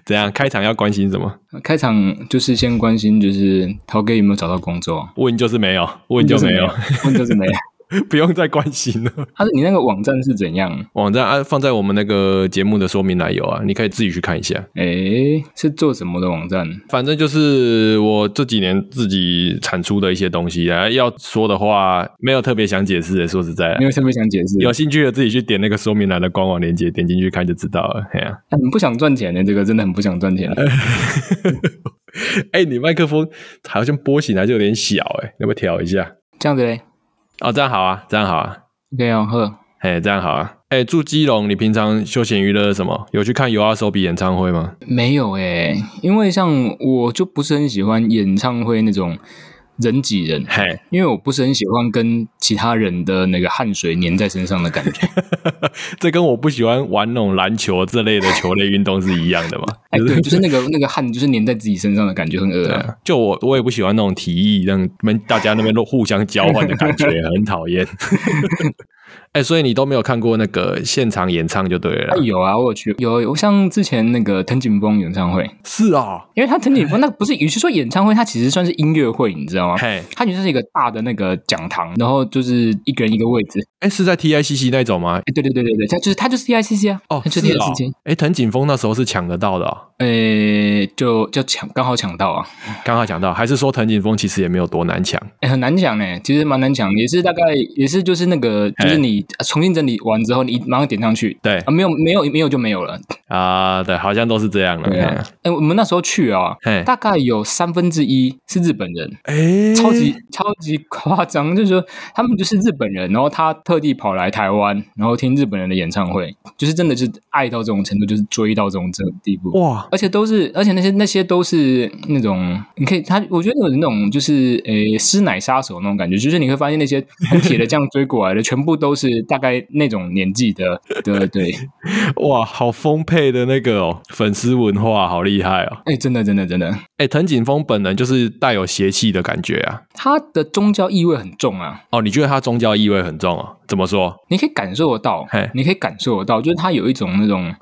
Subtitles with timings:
[0.06, 0.30] 怎样？
[0.32, 1.32] 开场要关心什么？
[1.62, 5.08] 开场就是先关心，就是陶哥有没有找到工作？
[5.16, 6.68] 问就是没有，问就没有，
[7.04, 7.52] 问就是没有。
[8.08, 9.10] 不用再关心了。
[9.34, 10.70] 他说：“你那个网站是怎样？
[10.92, 14.62] 网站啊，放在我们那个节目的说明栏有啊，你可以自己去看一下。
[14.74, 16.66] 诶，是做什么的网站？
[16.90, 20.88] 反正就是我这几年自己产出的一些东西啊。
[20.90, 23.26] 要说的话，没有特别想解释的。
[23.26, 24.58] 说实在，没有特别想解释。
[24.58, 28.04] 有兴趣的自己去点那个说明栏的官网链接，点进去看就知道了。
[28.12, 30.52] 嘿啊，很不想赚钱的，这个真的很不想赚钱。
[32.52, 33.26] 哎，你麦克风
[33.66, 36.12] 好像波形还是有点小，哎，要不要调一下？
[36.38, 36.80] 这样子嘞。”
[37.40, 38.56] 哦，这样好啊，这样好啊
[38.94, 43.06] ，OK 啊，呵，哎，这样好啊，哎，住基隆，你平常休闲娱乐什么？
[43.12, 44.72] 有去看 YOASOBI 演唱会吗？
[44.86, 49.16] 没有哎，因为像我就不是很喜欢演唱会那种。
[49.78, 55.08] 人挤人，嘿，因为我不是很喜欢跟其他人的那个汗水粘在身上的感觉。
[56.00, 59.64] 这跟我不喜欢玩那种篮球这类的球类运动是一样的嘛？
[59.90, 62.96] 哎，对，就是那个那个汗，就是粘在自己身上的感觉很恶啊。
[63.04, 67.86] 就我我也不喜欢那种体液让们大家那边都互相交换的感觉， 很讨厌。
[69.38, 72.16] 哎、欸，所以你都没有看过那个现场演唱就对了。
[72.18, 75.48] 有啊，我有去，有有像之前那个藤井峰演唱会。
[75.64, 79.76] 是啊，因为他藤井峰那个不是，与其说演唱会，它其实算是音乐会，你知道吗？
[79.76, 83.60] 嘿，它就是一个大的那个讲堂，然后就是一个人一个位置。
[83.78, 85.18] 哎、欸，是在 TICC 那种吗？
[85.18, 87.00] 哎、欸，对对对对对，他就是他就是 TICC 啊。
[87.10, 87.66] 哦，是啊。
[88.02, 89.78] 哎、欸，藤井峰那时候是抢得到的、哦。
[89.98, 92.46] 哎、欸，就就抢，刚好抢到啊，
[92.84, 93.34] 刚好抢到。
[93.34, 95.20] 还是说藤井风其实也没有多难抢？
[95.40, 97.42] 哎、欸，很难抢呢，其实蛮难抢，也是大概
[97.76, 99.98] 也是就是那个就是你重新整理。
[100.04, 104.88] 完之后，你马上点上去，对啊，没有没有没有就没有了啊，对，好像都是这样的。
[104.90, 119.87] 哎、欸，我们那时候去啊，大概有三分之一是日本人，哎、欸，超级超级夸张，就是说他们就是日本人，然后他特地跑来台湾，然后听日本人的演唱会，就是真的是爱到这种程度，就是追到这种这种地步哇！
[119.90, 129.88] 而且都是，而且那些那些都是那种，你可以他，我觉得有那种就是诶，师奶杀手那种感觉，就是你会发现那些很铁的这样追过来的，全部都是大概那。
[129.88, 131.50] 种年纪的，对 对，
[132.16, 135.78] 哇，好丰沛的那个哦，粉丝文化好厉害哦！
[135.86, 141.84] 哎，真的，真的，真的，哎，藤井峰本人就是带有邪气的感觉啊，他的宗教意味很重啊。
[141.90, 143.54] 哦，你觉得他宗教意味很重啊？
[143.66, 144.14] 怎么说？
[144.28, 147.54] 你可以感受得到，嘿，你可以感受得到，就是他有一种那种，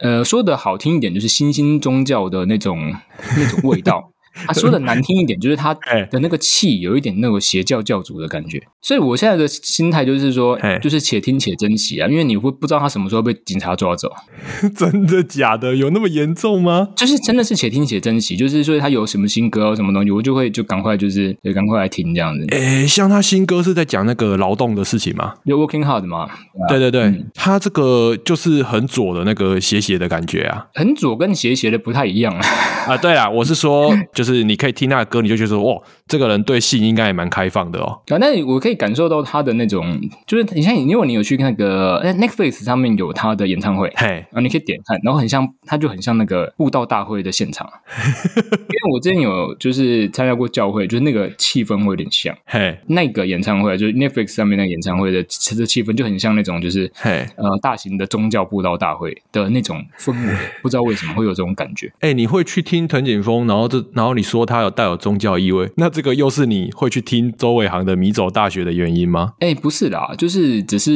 [0.00, 2.94] 呃，说的好听一点，就是新兴宗教的那种
[3.36, 4.12] 那种味道。
[4.32, 5.74] 他、 啊、说的难听一点，就是他
[6.10, 14.10] 的那个气有一点那种邪教教主的感觉，所以我现在的心态就是说，就是且听且珍惜啊，因为你会不知道他什么时候被警察抓走。
[14.74, 15.76] 真的假的？
[15.76, 16.88] 有那么严重吗？
[16.96, 22.46] 就是真的是且听且珍惜，就是说他有什么新歌什么东西，我就会就赶快就是也赶快来听这样子。
[22.50, 25.34] 诶，像他新歌是在讲那个劳动的事情吗？
[25.44, 26.28] 有 working hard 吗？
[26.68, 32.40] 对对对，嗯、他这个就是很左的那个斜斜的感觉啊，很左跟斜斜的不太一样啊。
[32.88, 33.90] 啊，对啊，我是说。
[34.12, 38.00] 就是你可以听那个歌，你就觉得说，哇，这个人对性应该也蛮开放的哦。
[38.08, 47.66] 啊，那我可以感受到他的那种，就是你像，因为你有去那个 Netflix 上面有他的演唱会，嘿，啊，你可以点看，然后很像，他就很像那个布道大会的现场。
[48.36, 61.86] 因为我之前有就是参加过教会，就是那个气氛会有点像，嘿，那个演唱会就是 Netflix 上面那个演唱会的其实气氛就很像那种，就是嘿，呃，大型的宗教布道大会的那种氛围， 不知道为什么会有这种感觉。
[62.00, 64.10] 哎、欸，你会去听藤井风，然后这然后。
[64.10, 69.32] 你说他有带有宗教意味，那这个又是你会去听周伟航的《迷走大学》的原因吗？
[69.40, 70.92] 哎、欸，不是啦，就是只是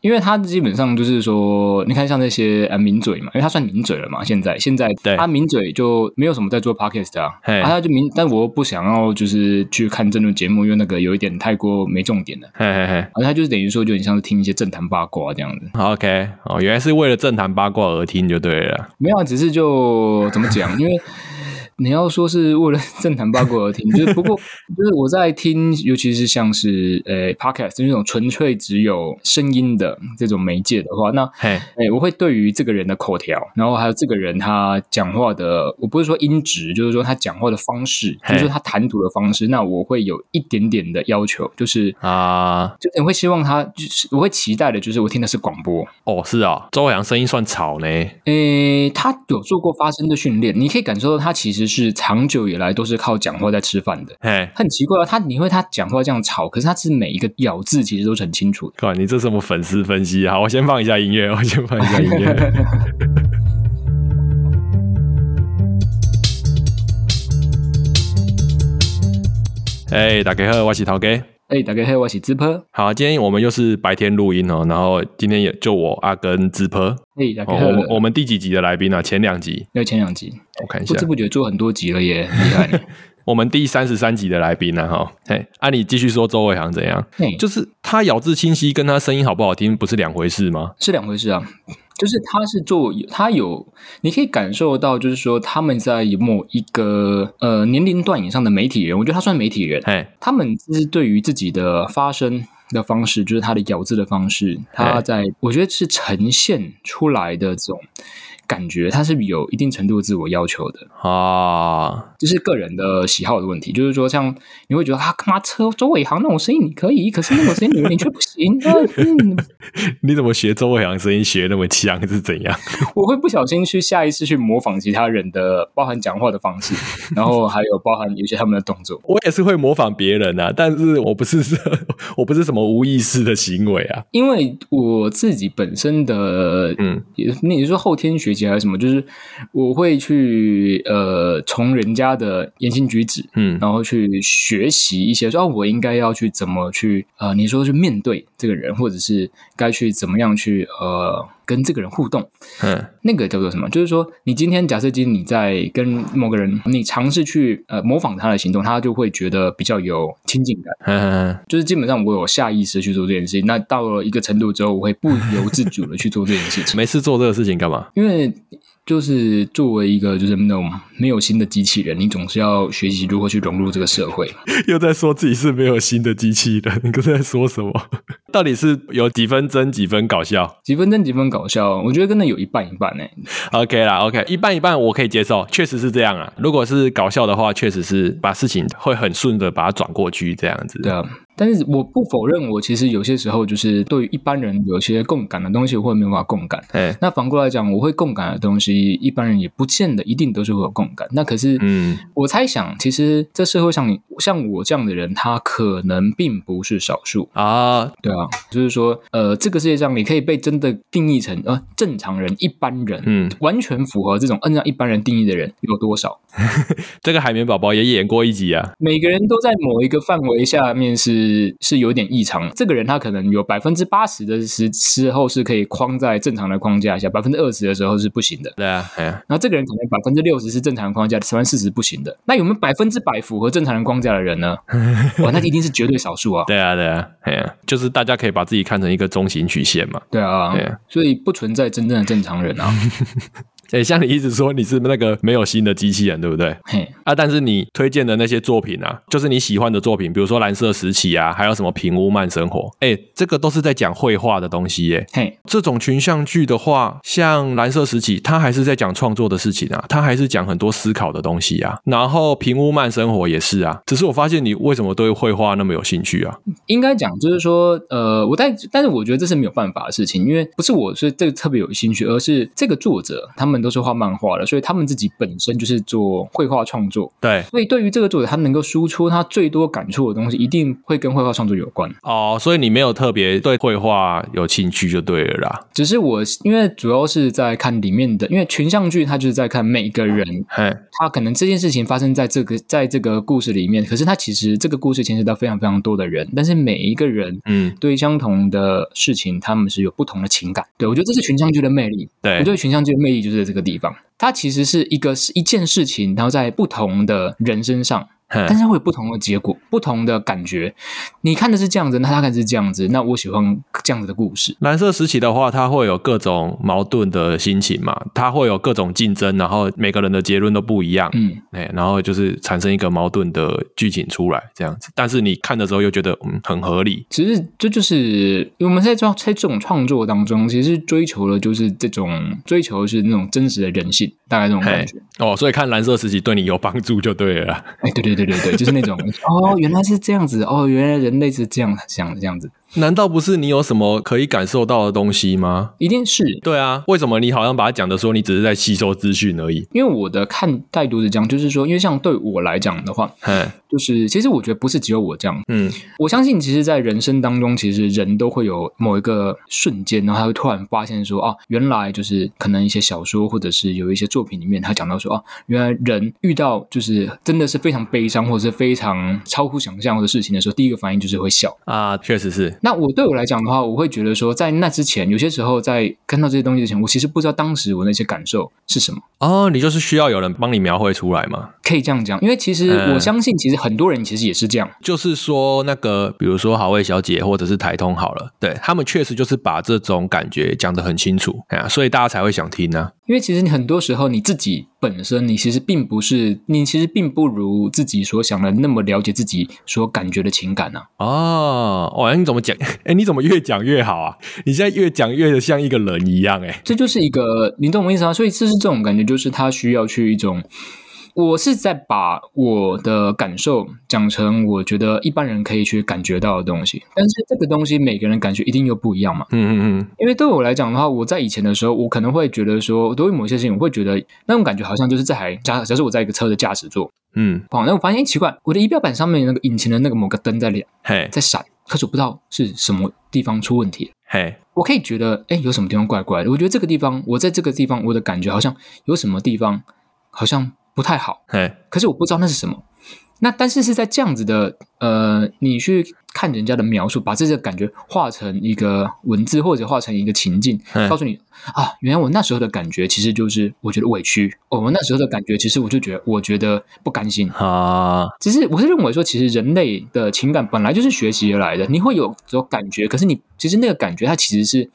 [0.00, 15.70] 因为他基本上就是说，你看像那些呃名嘴嘛，因为他算名嘴了嘛，现在现在对他名嘴就没有什么在做 podcast 啊，啊他就名，但我不想要就是去看这种节目，因为那个有一点太过没重点了，嘿嘿嘿，而他就是等于说就很像是听一些政坛八卦这样子。
[15.78, 20.92] OK，哦，原来是为了政坛八卦而听就对了，没有，只是就怎么讲， 因为。
[21.78, 42.82] 你要说是为了政坛八卦而听， 就是不过就是我在听，尤其是像是呃 podcast 这种纯粹只有声音的这种媒介的话，那哎欸，我会对于这个人的口条，然后还有这个人他讲话的，我不是说音质，就是说他讲话的方式就是说他谈吐的方式，那我会有一点点的要求，就是啊，uh.
[42.82, 45.86] 就是我会希望他，就是我会期待的，就是我听的是广播。
[46.04, 47.86] 哦，是啊，周伟航声音算吵呢。
[47.86, 51.61] 诶、欸，他有做过发声的训练，你可以感受到他其实。
[51.66, 58.86] 是长久以来都是靠讲话在吃饭的，哎，很奇怪啊，他你会他讲话这样吵，可是他是每一个咬字其实都是很清楚的。
[58.86, 60.38] 哇，你这什么粉丝分析啊？
[60.40, 62.52] 我先放一下音乐，我先放一下音乐。
[69.92, 71.31] 哎，大家好，我是陶哥。
[71.52, 72.64] 哎，大家好，我是芝坡。
[72.70, 76.86] 好，今天我们又是白天录音哦，然后今天也就我阿根芝坡。
[77.16, 77.66] 哎，大家好。
[77.66, 79.02] 我们我们第几集的来宾呢、啊？
[79.02, 79.66] 前两集。
[79.74, 80.32] 要前两集，
[80.62, 80.94] 我看一下。
[80.94, 82.80] 不知不觉做很多集了耶，厉害。
[83.26, 84.88] 我们第三十三集的来宾呢？
[84.88, 87.06] 哈，嘿，啊，你继续说周伟航怎样？
[87.16, 90.70] 嘿，就是他咬字清晰，跟他声音好不好听，不是两回事吗？
[90.78, 91.42] 是两回事啊。
[91.98, 93.66] 就是他是做他有，
[94.00, 107.80] 你可以感受到，就是说他们在某一个呃年龄段以上的媒体人，我觉得他算媒体人，嘿他们是对于自己的发声的方式，就是他的咬字的方式，他在我觉得是呈现出来的这种。
[108.52, 113.72] 感觉他是有一定程度自我要求的啊，就是个人的喜好的问题。
[113.72, 114.34] 就是说，像
[114.68, 118.58] 你会觉得啊，干嘛车周伟航那种声音你可以，可是那种声音你你却不行。
[118.98, 119.36] 嗯、
[120.02, 122.54] 你怎么学周伟航声音学那么强是怎样？
[122.94, 126.74] 我会不小心去下意识去模仿其他人的，包含讲话的方式，
[127.16, 129.00] 然后还有包含有些他们的动作。
[129.04, 131.38] 我也是会模仿别人啊，但是我不是
[132.18, 137.02] 我不是什么无意识的行为啊，因为我自己本身的嗯，
[137.40, 138.41] 那你说后天学习。
[138.46, 138.78] 还是什么？
[138.78, 139.04] 就是
[139.52, 152.28] 我会去呃，从人家的言行举止，嗯，然后去学习一些，说、啊、我应该要去怎么去呃，你说去面对这个人，或者是该去怎么样去呃，跟这个人互动，
[152.62, 153.68] 嗯，那个叫做什么？
[153.70, 166.76] 就是说，你今天假设今天你在跟某个人，你尝试去呃模仿他的行动，他就会觉得比较有亲近感，嗯嗯，就是基本上我有下意识去做这件事情，那到了一个程度之后，我会不由自主的去做这件事情。
[166.80, 167.88] 没事做这个事情干嘛？
[167.94, 168.32] 因为。
[168.84, 170.68] 就是作为一个就是那种
[170.98, 174.28] 没有心的机器人，你总是要学习如何去融入这个社会。
[174.66, 177.70] 又在说自己是没有心的机器人，你刚才在说什么？
[178.32, 180.56] 到底是有几分真几分搞笑？
[180.64, 181.80] 几分真几分搞笑？
[181.82, 183.04] 我觉得真的有一半一半呢。
[183.52, 186.32] OK 啦，OK，一半一半我可以接受，确实是这样啊。
[186.38, 190.80] 如果是搞笑的话，确实是把事情会很顺的把它转过去这样子。
[190.82, 191.04] 对啊。
[191.34, 196.62] 但是我不否认，我其实有些时候就是对于一般人有些共感的东西，我会没办法共感。
[196.72, 201.08] 哎，那反过来讲，我会共感的东西，一般人也不见得一定都是会有共感。
[201.12, 207.90] 那可是，嗯，我猜想，其实这社会上像我这样的人，他可能并不是少数啊。
[208.02, 216.18] 对啊，就是说，呃，这个世界上你可以被真的定义成呃正常人、一般人，嗯，完全符合这种按照一般人定义的人有多少？
[217.00, 218.72] 这个海绵宝宝也演过一集啊。
[218.78, 221.12] 每个人都在某一个范围下面是。
[221.12, 228.50] 是是有点异常，这个人他可能有百分之八十的时时候是可以框在正常的框架下，百分之二十的时候是不行的。
[228.56, 229.10] 对啊，对啊。
[229.28, 232.16] 然后这个人可能百分之六十是正常的框架，百分之四十不行的。
[232.24, 234.56] 那有没有百分之百符合正常的框架的人呢？
[235.22, 236.44] 哇，那一定是绝对少数啊。
[236.46, 240.00] 对啊，对啊，对啊，就是大家可以把自己看成一个中型曲线嘛。
[240.10, 242.72] 对啊，对啊，所以不存在真正的正常人啊。
[243.72, 246.54] 诶，像你一直说你是那个没有心的机器人，对不对？
[246.64, 252.60] 嘿啊，但是你推荐的那些作品啊，就是你喜欢的作品，比如说《蓝色时期》啊，还有什么《平屋慢生活》。
[252.80, 255.06] 诶，这个都是在讲绘画的东西耶。
[255.12, 261.78] 嘿，这种群像剧的话，像《蓝色时期》，它还是在讲创作的事情啊，它还是讲很多思考的东西啊。
[261.84, 266.36] 然后《平屋慢生活》也是啊，只是我发现你为什么对绘画那么有兴趣啊？
[266.66, 274.44] 应该讲就是说，呃，我但但是我觉得这是没有办法的事情，因为不是我是这个特别有兴趣，而是这个作者他们都是画漫画的。
[274.44, 277.42] 所以他们自己本身就是做绘画创作，对。
[277.50, 281.90] 所以对于这个作者，他能够输出他最多感触的东西，一定会跟绘画创作有关。
[282.02, 285.60] 哦，所以你没有特别对绘画有兴趣就对了啦。
[285.72, 300.64] 只是我因为主要是在看里面的，因为群像剧，它就是在看每个人，嘿他可能这件事情发生在这个在这个故事里面，可是他其实这个故事牵涉到非常非常多的人，但是每一个人，嗯，对相同的事情，他们是有不同的情感。
[300.76, 302.08] 对，我觉得这是群像剧的魅力。
[302.20, 303.94] 对，我觉得群像剧的魅力就是这个地方。
[304.18, 308.08] 它其实是一个是一件事情，然后在不同的人身上。
[308.32, 310.74] 但是会有不同的结果，不同的感觉。
[311.20, 312.88] 你看的是这样子，那他看的是这样子。
[312.88, 314.56] 那我喜欢这样子的故事。
[314.60, 321.10] 蓝色时期的话，它会有各种矛盾的心情嘛，它会有各种竞争，然后每个人的结论都不一样。
[321.12, 324.90] 嗯，哎，然后就是产生一个矛盾的剧情出来，这样子。
[324.94, 327.06] 但是你看的时候又觉得嗯很合理。
[327.10, 334.96] 其实这就是我们在创在这种创作当中，其实追求的就是这种追求的是那种真实的人性，大概这种感觉。
[335.18, 337.54] 哦，所以看蓝色时期对你有帮助就对了。
[337.80, 338.21] 哎，对对对。
[338.26, 342.50] 对对对，就是那种 哦，原来是这样子哦，原来人类是这样想的这样子。
[342.76, 345.72] 难道不是你有什么可以感受到的东西吗？
[345.78, 346.38] 一定是。
[346.42, 349.66] 对啊，为什么你好像把它讲的说你只是在吸收资讯而已？
[349.72, 372.52] 因为我的看态度是这样，就是说，因为像对我来讲的话，嗯，就是其实我觉得不是只有我这样，嗯，我相信其实，在人生当中，其实人都会有某一个瞬间，然后他会突然发现说，哦，原来就是可能一些小说或者是有一些作品里面，他讲到说，哦，原来人遇到就是真的是非常悲伤或者是非常超乎想象的事情的时候，第一个反应就是会笑啊，确实是。
[372.64, 378.98] 那我对我来讲的话，我会觉得说，在那之前，有些时候在看到这些东西之前，我其实不知道当时我那些感受是什么。
[379.18, 381.50] 哦，你就是需要有人帮你描绘出来吗？
[381.64, 384.70] 可以这样讲，因为其实我相信，其实很多人其实也是这样。
[384.80, 392.92] 就是说，那个比如说好味小姐或者是台通好了，对，他们确实就是把这种感觉讲得很清楚，啊，所以大家才会想听呢，啊。
[393.06, 401.06] 因为其实你很多时候你自己本身，你其实并不是，你其实并不如自己所想的那么了解自己所感觉的情感呢，啊。
[401.06, 402.56] 哦，哦，你怎么讲？
[402.84, 404.16] 哎，你怎么越讲越好啊？
[404.44, 408.12] 你现在越讲越像一个人一样，哎，这就是一个，你懂我意思吗？
[408.12, 410.42] 所以这是这种感觉，就是他需要去一种。
[411.14, 419.26] 我是在把我的感受讲成我觉得一般人可以去感觉到的东西，但是这个东西每个人感觉一定又不一样嘛。
[419.30, 419.86] 嗯嗯嗯。
[419.98, 436.30] 因为对我来讲的话，我在以前的时候，我可能会觉得说，对于某些事情，我会觉得那种感觉好像就是这台假，假设我在一个车的驾驶座，嗯，好，那我发现奇怪，我的仪表板上面那个引擎的那个某个灯在亮，嘿，在闪，可是我不知道是什么地方出问题，嘿，我可以觉得，哎，有什么地方怪怪的？
[436.30, 439.62] 我觉得这个地方，我在这个地方，我的感觉好像有什么地方
[440.10, 440.52] 好像。
[440.74, 442.62] 不太好，嘿，可是我不知道那是什么。
[443.20, 450.60] 那但是是在这样子的，呃，你去看人家的描述，把这个感觉画成一个文字，或者画成一个情境，
[450.90, 451.16] 告诉你
[451.54, 454.36] 啊，原来我那时候的感觉其实就是我觉得委屈。
[454.48, 458.08] 哦，我那时候的感觉其实我就觉得我觉得不甘心啊。
[458.18, 464.68] 只是我是认为说，其实人类的情感本来就是学习而来的，你会有这种感觉，可是你其实那个感觉它其实是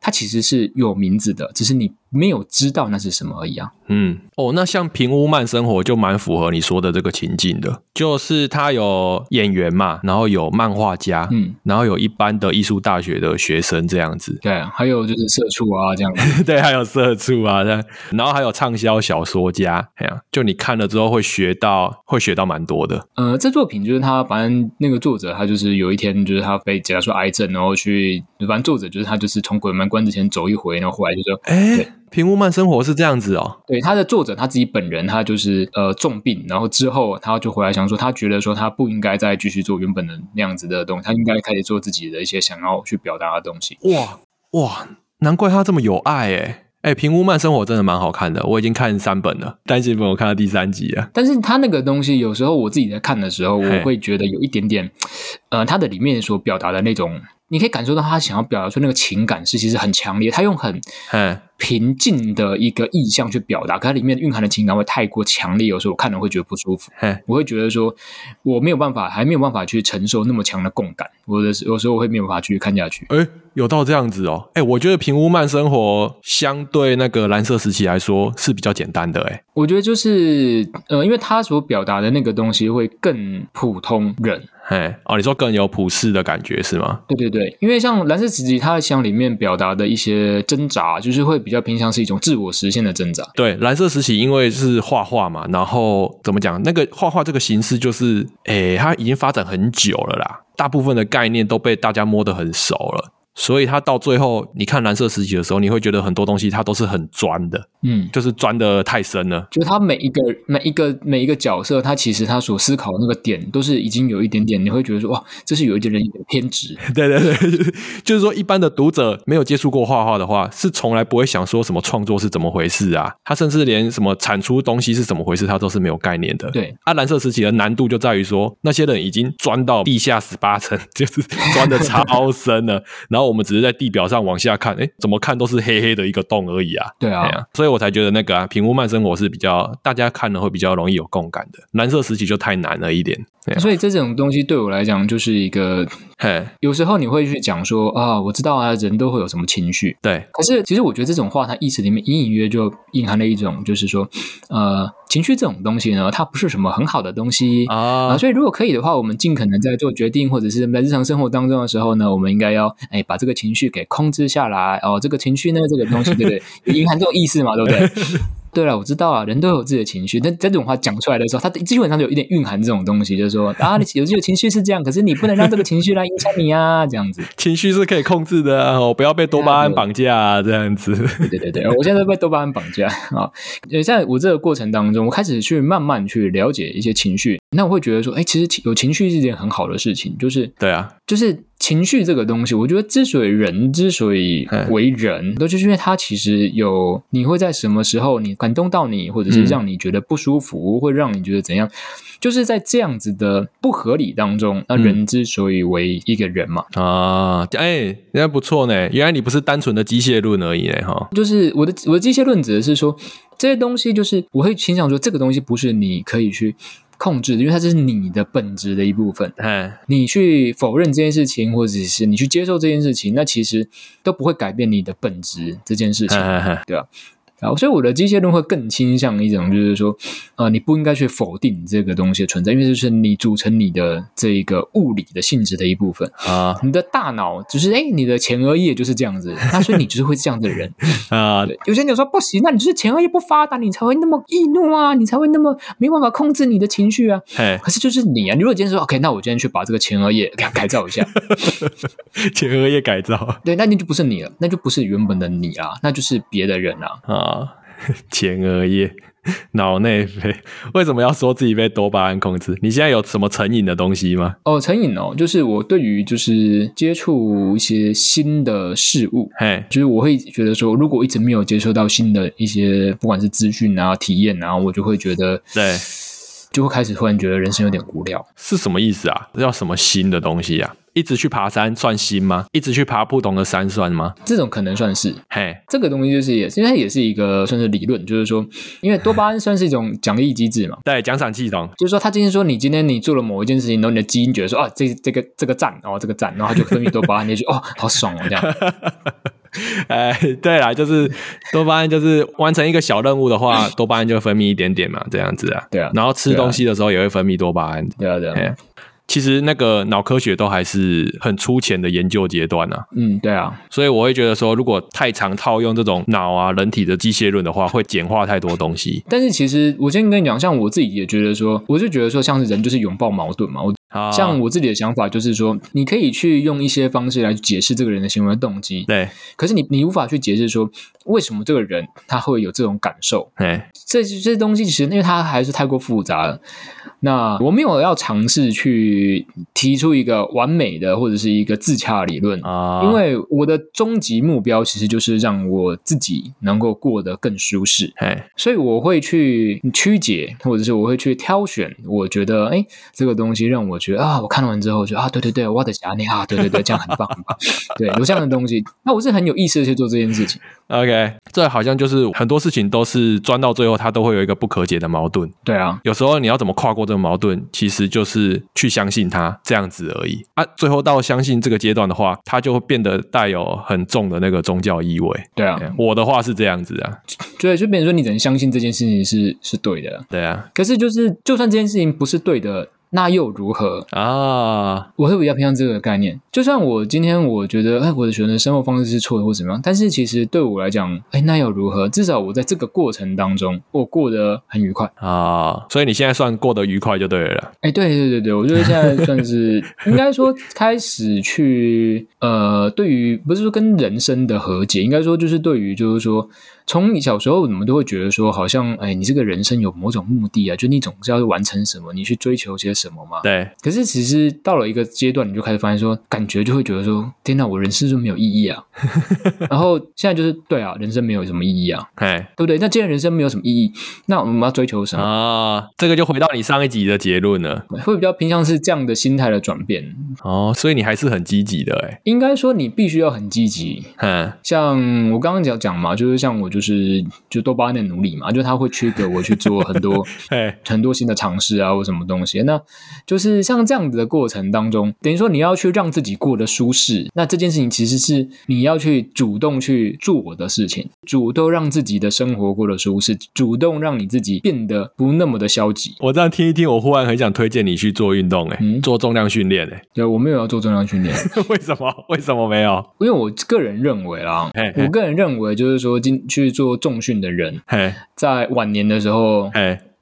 [0.00, 1.92] 它其实是有名字的，只是你。
[2.12, 3.72] 没有知道那是什么而已啊。
[3.88, 14.38] 嗯，哦，那像平屋慢生活就蛮符合你说的这个情境的，就是他有演员嘛，然后有漫画家，嗯，然后有一般的艺术大学的学生这样子。
[14.40, 16.44] 对，还有就是社畜啊这样子。
[16.44, 23.06] 对，还有社畜啊这样，然后还有畅销小说家，这样就你看了之后会学到，会学到蛮多的。
[23.16, 31.86] 呃，这作品就是他，反正那个作者他就是有一天就是他被检查出癌症，然后去，反正作者就是他就是从鬼门关之前走一回，然后后来就说，哎。
[32.12, 43.78] 平屋慢生活是这样子哦，对，他的作者他自己本人，他就是呃重病，然后之后他就回来想说，他觉得说他不应该再继续做原本的那样子的东西，他应该开始做自己的一些想要去表达的东西。
[43.94, 44.20] 哇
[44.52, 44.86] 哇，
[45.20, 51.08] 难怪他这么有爱诶诶，平屋慢生活真的蛮好看的，我已经看三本了，单行本我看到第三集了。
[51.14, 54.90] 但是他那个东西有时候我自己在看的时候，我会觉得有一点点，
[55.50, 57.20] 呃，他的里面所表达的那种，
[57.52, 60.80] 你可以感受到他想要表达出那个情感是其实很强烈，他用很
[61.12, 61.38] 嗯。
[61.58, 66.90] 平静的一个意象去表达，可它里面蕴含的情感会太过强烈，有时候我看了会觉得不舒服。
[67.24, 67.94] 我会觉得说
[68.42, 73.06] 我没有办法，还没有办法去承受那么强的共感，我的有时候我会没有办法去看下去。
[73.10, 74.48] 诶，有到这样子哦。
[74.54, 79.20] 诶，我觉得平屋慢生活相对那个蓝色时期来说是比较简单的。
[79.22, 84.42] 诶，我觉得就是呃，因为他所表达的那个东西会更普通人。
[84.64, 87.00] 嘿，哦，你说更有普世的感觉是吗？
[87.08, 93.24] 对对对，因为像蓝色时期，它像里面表达的一些挣扎，就是会比较偏向是一种自我实现的挣扎。
[93.34, 96.62] 对，蓝色时期因为是画画嘛，然后怎么讲？
[96.62, 103.12] 那个画画这个形式就是，诶，它已经发展很久了啦，大部分的概念都被大家摸得很熟了。
[103.34, 109.48] 所以他到最后，你看蓝色时期的时候，你会觉得很多东西它都是很钻的，嗯，就是钻的太深了。
[109.50, 116.76] 就是他每一个每一个每一个角色，他其实他所思考的那个点，都是已经有一点点，你会觉得说，哇，这是有一点点偏执。
[116.94, 117.72] 对对对，
[118.04, 123.14] 就是说，一般的读者没有接触过画画的话，是从来不会想说什么创作是怎么回事啊。
[123.24, 126.50] 他甚至连什么产出东西是怎么回事，他都是没有概念的。
[126.50, 131.22] 对，啊，蓝色时期的难度就在于说，那些人已经钻到地下十八层， 就是
[131.54, 133.21] 钻的超深了，然后。
[133.26, 136.86] 我们只是在地表上往下看，哎，怎么看都是黑黑的一个洞而已啊。
[136.98, 141.58] 对啊，啊，所以我才觉得那个啊，平屋慢生活是比较大家看了会比较容易有共感的。
[141.72, 143.18] 蓝色时期就太难了一点。
[143.46, 145.84] 啊、所以这种东西对我来讲就是一个，
[146.22, 150.24] 嘿，有时候你会去讲说啊，我知道啊，人都会有什么情绪，对。
[150.32, 154.08] 可是其实我觉得这种话，它意思里面隐隐约约就隐含了一种，就是说，
[154.48, 158.18] 呃，情绪这种东西呢，它不是什么很好的东西啊、呃。
[158.18, 165.00] 所以如果可以的话，我们尽可能在做决定或者是在日常生活当中的时候呢，我们应该要哎把这个情绪给控制下来哦。
[165.00, 166.40] 这个情绪呢，这个东西对不对？
[166.72, 167.90] 隐含这种意思嘛，对不对？
[168.52, 170.20] 对了，我知道啊，人都有自己的情绪。
[170.20, 177.22] 但这种话讲出来的时候，他基本上就有一点蕴含这种东西，就是说 啊，你有这个情绪是这样，可是你不能让这个情绪来影响你啊， 这样子。
[177.36, 180.94] 情绪是可以控制的哦，不要被多巴胺绑架啊，这样子。
[181.30, 183.30] 对对对，我现在被多巴胺绑架啊。
[183.68, 191.44] 也在我这个过程当中，我开始去慢慢去了解一些情绪，那我会觉得说，哎，其实有情绪是一件很好的事情，就是对啊，就是。
[191.62, 201.70] 情绪这个东西，我觉得之所以人之所以为人，都就是因为他其实有你会在什么时候你感动到你，或者是让你觉得不舒服，会让你觉得怎样，
[202.18, 206.64] 就是在这样子的不合理当中，那人之所以为一个人嘛。
[206.74, 208.90] 啊，哎，那不错呢。
[208.90, 211.08] 原来你不是单纯的机械论而已呢，哈。
[211.14, 212.96] 就是我的我的机械论指的是说，
[213.38, 216.56] 这些东西就是我会倾向说，这个东西不是你可以去。
[217.02, 219.32] 控制，因为它这是你的本质的一部分。
[219.38, 223.68] 嗯，你去否认这件事情，或者是你去接受这件事情，那其实
[224.04, 226.16] 都不会改变你的本质这件事情，
[226.64, 226.82] 对吧？
[226.82, 226.86] 啊，
[227.56, 229.96] 所以我的机械论会更倾向一种，就是说，
[230.36, 236.56] 呃，你不应该去否定这个东西的存在，因为这是你组成你的这个物理的性质的一部分啊。
[236.62, 240.72] 你的大脑就是，哎，你的前额叶就是这样子，那所以你就是会这样的人
[241.10, 241.46] 啊。
[241.66, 247.20] 有些人就说不行，那你就是前额叶不发达，你才会那么易怒啊，你才会那么没办法控制你的情绪啊。
[247.34, 251.06] 嘿可是就是你啊，你如果今天说 OK，那我今天去把这个前额叶给它改造一下，
[252.34, 257.31] 前额叶改造，对，那你就不是你了，那就不是原本的你啊，那就是别的人啊啊。
[258.10, 258.94] 前额叶、
[259.52, 260.34] 脑内啡，
[260.74, 262.56] 为什么要说自己被多巴胺控制？
[262.62, 264.36] 你现在有什么成瘾的东西吗？
[264.44, 275.76] 哦，成瘾哦，就是我对于就是接触一些新的事物，嘿，就是我会觉得说，如果一直没有接受到新的一些，不管是资讯啊、体验啊，我就会觉得，对，
[276.52, 278.24] 就会开始突然觉得人生有点无聊。
[278.36, 279.28] 是什么意思啊？
[279.34, 280.74] 要什么新的东西啊？
[280.94, 282.44] 一直去爬山算新吗？
[282.52, 284.14] 一直去爬不同的山算吗？
[284.26, 285.14] 这种可能算是。
[285.30, 288.46] 嘿，这个东西就是也，因为它也是一个算是理论，就是说，
[288.82, 290.76] 因为多巴胺算是一种奖励机制嘛。
[290.84, 298.42] 对，奖赏系统，就是说，他今天说你今天你做了某一件事情，然后你的基因觉得说啊，这这个这个赞哦，这个赞，然后他就分泌多巴胺，你就哦，好爽哦，这样。
[299.88, 301.10] 哎，对啦，就是
[301.52, 305.62] 多巴胺，就是完成一个小任务的话， 多巴胺就会分泌一点点嘛，这样子啊。
[305.70, 305.90] 对啊。
[305.94, 307.86] 然后吃东西的时候也会分泌多巴胺。
[307.98, 308.54] 对啊，对啊。
[309.12, 312.84] 其实那个脑科学都还是很粗浅的研究阶段呢、啊。
[312.96, 319.04] 嗯，对啊，所以我会觉得说，如果太常套用这种脑啊、人体的机械论的话，会简化太多东西。
[319.10, 323.60] 但是其实我先跟你讲，像我自己也觉得说，我就觉得说，像是人就是拥抱矛盾嘛。
[323.62, 323.74] 我
[324.10, 328.84] 像我自己的想法就是说，你可以去用一些方式来解释这个人的行为动机。
[328.86, 330.70] 对，可是你你无法去解释说，
[331.04, 333.30] 为什么这个人他会有这种感受。
[333.36, 336.40] 对，这这些东西其实因为它还是太过复杂了。
[337.04, 357.36] 那我没有要尝试去提出一个完美的或者是一个自洽理论啊，因为我的终极目标其实就是让我自己能够过得更舒适，哎，所以我会去曲解，或者是我会去挑选，我觉得哎，这个东西让我觉得啊，我看完之后觉得啊，对对对，我的想你啊，对对对，这样很棒很棒，
[357.76, 360.40] 对，有这样的东西，那我是很有意识的去做这件事情。
[360.68, 365.30] OK，这好像就是很多事情都是钻到最后，它都会有一个不可解的矛盾。
[365.44, 370.44] 对啊，有时候你要怎么跨过这个矛盾，其实就是去相信他这样子而已啊。
[370.56, 375.20] 最后到相信这个阶段的话，它就会变得带有很重的那个宗教意味。
[375.34, 376.98] 对啊，我的话是这样子啊，
[377.38, 380.04] 对，就变成说你只能相信这件事情是是对的。
[380.08, 382.68] 对啊，可是就是就算这件事情不是对的。
[382.94, 384.90] 那又如何啊？
[384.96, 386.20] 我会比较偏向这个概念。
[386.30, 391.88] 就算我今天我觉得，哎，我的学生生活方式是错的，或怎么样，但是其实对我来讲，哎，那又如何？
[391.88, 395.64] 至少我在这个过程当中，我过得很愉快啊。
[395.70, 397.52] 所以你现在算过得愉快就对了。
[397.62, 406.28] 哎，对对对对，我觉得现在算是 应该说开始去呃，对于不是说跟人生的和解，应该说就是对于就是说。
[406.72, 413.20] 从你小时候，你们都会觉得说，好像哎，你这个人生有某种目的啊，就你总是要完成什么，你去追求些什么嘛。
[413.22, 413.46] 对。
[413.60, 418.64] 可是其实到了一个阶段，你就开始发现说，感觉就会觉得说，天哪，我人生就没有意义啊。
[419.50, 422.56] 然后现在就是对啊，人生没有什么意义啊，哎，对不对？
[422.56, 423.70] 那既然人生没有什么意义，
[424.06, 425.68] 那我们要追求什么啊？
[425.76, 429.94] 这个就回到你上一集的结论了，会比较偏向是这样的心态的转变。
[430.22, 432.00] 哦，所以你还是很积极的哎。
[432.04, 433.84] 应该说你必须要很积极。
[433.98, 440.06] 嗯，像我刚刚讲讲嘛，就是像我就是就是就多巴胺的奴隶嘛，就他会驱使我去做很多
[440.64, 442.40] 很多新的尝试啊，或什么东西。
[442.42, 442.60] 那
[443.04, 447.10] 就是像这样子的过程当中，等于说你要去让自己过得舒适。
[447.14, 455.96] 那这件事情其实是你要去主动去做的事情，主动让自己的生活过得舒适，主动让你自己变得不那么的消极。
[455.98, 461.12] 我这样听一听，我忽然很想推荐你去做运动，哎，做重量训练，哎，对，我没有要做重量训练，
[461.50, 461.92] 为什么？
[462.08, 462.84] 为什么没有？
[463.00, 466.41] 因为我个人认为啦，嘿嘿我个人认为就是说，今去。
[466.42, 467.60] 去做重训的人，
[468.14, 469.50] 在晚年的时候，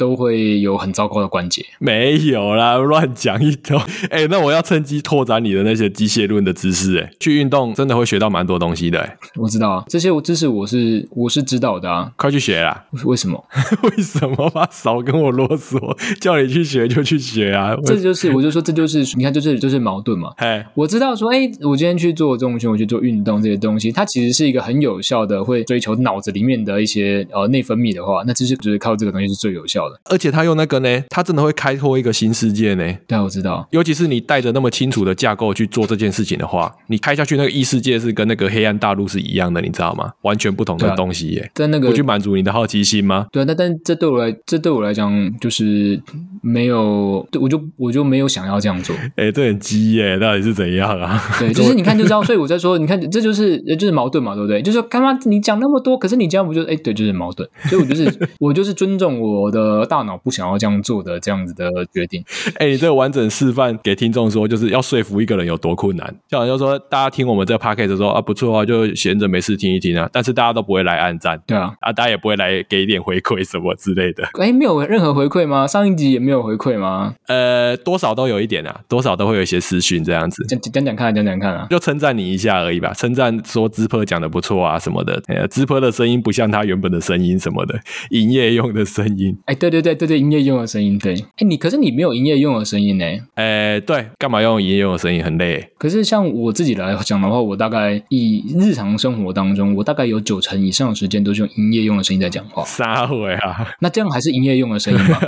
[0.00, 3.78] 都会有很糟糕的关节，没有啦，乱讲一通。
[4.08, 6.96] 哎、欸，那我要趁机拓展你的那些机械论的知识。
[6.96, 8.98] 哎，去运动真的会学到蛮多东西的。
[8.98, 12.10] 哎，我知道啊，这些知识我是我是知道的啊。
[12.16, 12.82] 快去学啦！
[13.04, 13.44] 为什么？
[13.94, 14.66] 为什么吧？
[14.72, 15.78] 少跟我啰嗦，
[16.18, 17.76] 叫你去学就去学啊！
[17.84, 20.32] 这就是，我就说这就是，你看，就是就是矛盾嘛。
[20.36, 29.89] 哎，我知道说，哎、欸，我今天去做重训，我去做运动这些东西，它其实是一个很有效的，会追求脑子里面的一些呃内分泌的话，那其实就是靠这个东西是最有效的。
[30.05, 32.85] 而且他用那个呢，他真的会开拓一个新世界呢。
[33.07, 33.66] 对，我知道。
[33.70, 40.11] 尤其是你带着那么清楚的架构去做这件事情的话，你开下去那个异世界是跟那个黑暗大陆是一样的，你知道吗？
[40.22, 41.50] 完全不同的东西耶。
[41.55, 43.26] 在那个不去满足你的好奇心吗？
[43.33, 46.00] 对，那但这对我来，这对我来讲就是
[46.42, 48.94] 没有，对，我就我就没有想要这样做。
[49.16, 51.22] 哎、欸，这很鸡耶，到底是怎样啊？
[51.38, 52.22] 对，就是你看就知道。
[52.22, 54.61] 所以我在说，你看这就是就是矛盾嘛，对不对？
[54.62, 57.48] 就是说干嘛你讲那么多，可是你这样不就哎、欸，对，就是矛盾。
[57.64, 62.22] 所以我就是 我就是尊重我的大脑不想要这样做的这样子的决定。
[62.54, 66.14] 哎、欸，你这个完整示范给听众说，就是要说服一个人有多困难。
[66.28, 70.08] 就好像说，大家听我们这个 podcast 说啊，不错啊，就闲着没事听一听啊。
[70.12, 74.24] 但是大家都不会来按赞，对啊，啊，大家也不会来给一点回馈什么之类的。
[74.38, 75.66] 哎、欸，没有任何回馈吗？
[75.66, 77.14] 上一集也没有回馈吗？
[77.26, 80.44] 呃，多少都有一点啊，多少都会有一些私讯这样子。
[80.46, 82.92] 讲讲讲看，讲讲看啊，就称赞你一下而已吧。
[82.92, 85.22] 称赞说资坡讲的不错啊什么的。
[85.28, 87.78] 呃，资坡的声音不像他原本的声音什么的，
[88.10, 89.36] 营业用的声音。
[89.46, 90.98] 哎、欸，对对对对对，营业用的声音。
[90.98, 93.04] 对，哎、你可是你没有营业用的声音呢？
[93.35, 95.24] 哎、对，干嘛用营业用的声音？
[95.24, 95.70] 很累。
[95.78, 102.64] 可是像我自己来讲的话，我大概以日常生活当中，我大概有九成以上的时间都是用营业用的声音在讲话。
[102.64, 103.74] 撒回啊？
[103.80, 105.18] 那这样还是营业用的声音吗？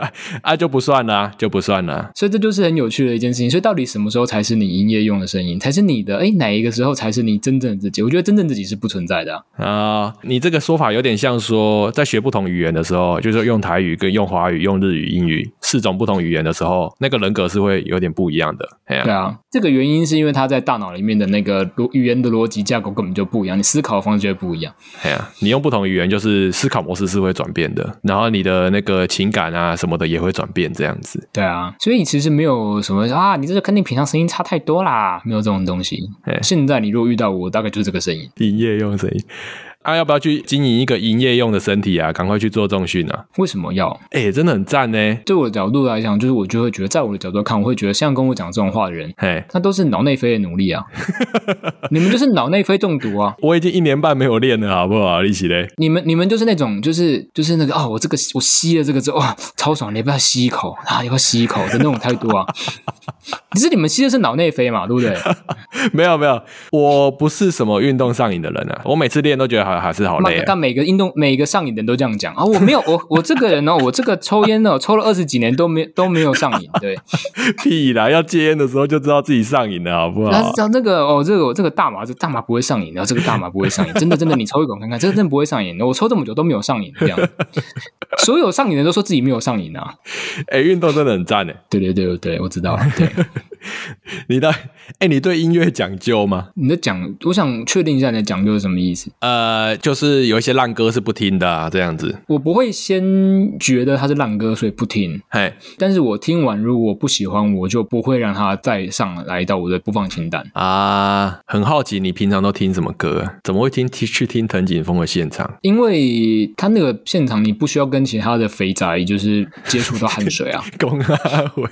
[0.42, 2.11] 啊，就不算了，就不算了。
[2.14, 3.50] 所以这就是很有趣的一件事情。
[3.50, 5.59] 所以到底什么时候才是你营业用的声音？
[5.61, 6.18] 才是你的？
[6.18, 8.02] 哎，哪一个时候才是你真正的自己？
[8.02, 9.64] 我觉得真正自己是不存在的啊。
[9.64, 18.68] 啊，你这个说法有点像说，在学不同语言的时候，就是用台语跟用华语、用日语、英语四种不同语言的时候，那个人格是会有点不一样的。
[18.87, 24.72] 对啊，对啊，这个原因是因为他在大脑里面的那个逻语言的逻辑架构根本就不一样，你思考的方式就会不一样。
[25.02, 31.28] 对啊，你用不同语言，就是思考模式是会转变的，然后你的那个情感啊什么的也会转变，这样子。
[31.32, 35.98] 对啊，所以其实没有什么啊，你这个跟你平常声音差太多啦，没有这种东西。
[36.42, 39.24] 现在你如果遇到我，大概就是这个声音，营业用声音。
[39.83, 42.12] 啊，要不要去经营一个营业用的身体啊？
[42.12, 43.25] 赶快去做重训啊！
[43.38, 43.88] 为什么要？
[44.11, 45.18] 哎、欸，真的很赞呢。
[45.27, 50.85] 对我的角度来讲，就是我就会觉得，在我的角度看，我会觉得像跟我讲这种话的人，嘿，他都是脑内啡的奴隶啊！
[51.90, 53.35] 你们就是脑内啡中毒啊！
[53.42, 55.25] 我已经一年半没有练了，好不好？
[55.25, 55.68] 一起嘞！
[55.77, 59.92] 你们你们就是那种，就是就是那个啊、哦，我这个我吸了这个之后，哇，超爽！
[59.92, 61.01] 你要不要吸一口啊？
[61.01, 62.47] 你要不要吸一口的那种态度啊！
[63.51, 65.14] 可是你们吸的是脑内啡嘛，对不对？
[65.92, 66.40] 没有没有，
[66.71, 68.81] 我不是什么运动上瘾的人啊！
[68.85, 70.44] 我每次练都觉得好还是好累、啊。
[70.46, 72.44] 但每个运动每个上瘾的人都这样讲啊！
[72.44, 76.68] 我没有，我我这个人呢、哦， 我这个抽烟呢，抽了二十几年都没都没有上瘾。
[76.80, 76.96] 对，
[77.62, 78.11] 屁啦！
[78.11, 80.30] 要戒烟的时候就知道自己上瘾了，好不好？
[80.32, 85.80] 但是讲这个哦，这个这个大麻，这、大麻不会上瘾，然后这个大麻不会上瘾，真的真的，你抽一口看看，这个真的不会上瘾。
[85.80, 87.18] 我抽这么久都没有上瘾，这样，
[88.24, 89.94] 所有上瘾的人都说自己没有上瘾啊！
[90.48, 91.56] 哎、欸，运动真的很赞诶！
[91.68, 92.82] 对对对对，我知道了。
[92.96, 93.08] 对。
[94.29, 94.61] 你的哎、
[95.01, 96.48] 欸，你对音乐讲究吗？
[96.55, 99.11] 你的讲，我想确定一下你的讲究是什么意思？
[99.20, 102.16] 呃，就是有一些烂歌是不听的啊，这样子。
[102.29, 103.03] 我不会先
[103.59, 105.20] 觉得它是烂歌，所以不听。
[105.31, 111.40] 嘿，但是我听完如果不喜欢，我就不会让它再上来到我的播放清单啊。
[111.46, 113.25] 很好奇，你平常都听什么歌？
[113.44, 115.48] 怎么会听去听藤井风的现场？
[115.62, 120.64] 因为他那个现场，你不需要跟其他的肥宅就是接触到汗水啊。
[120.79, 121.70] 公阿伟，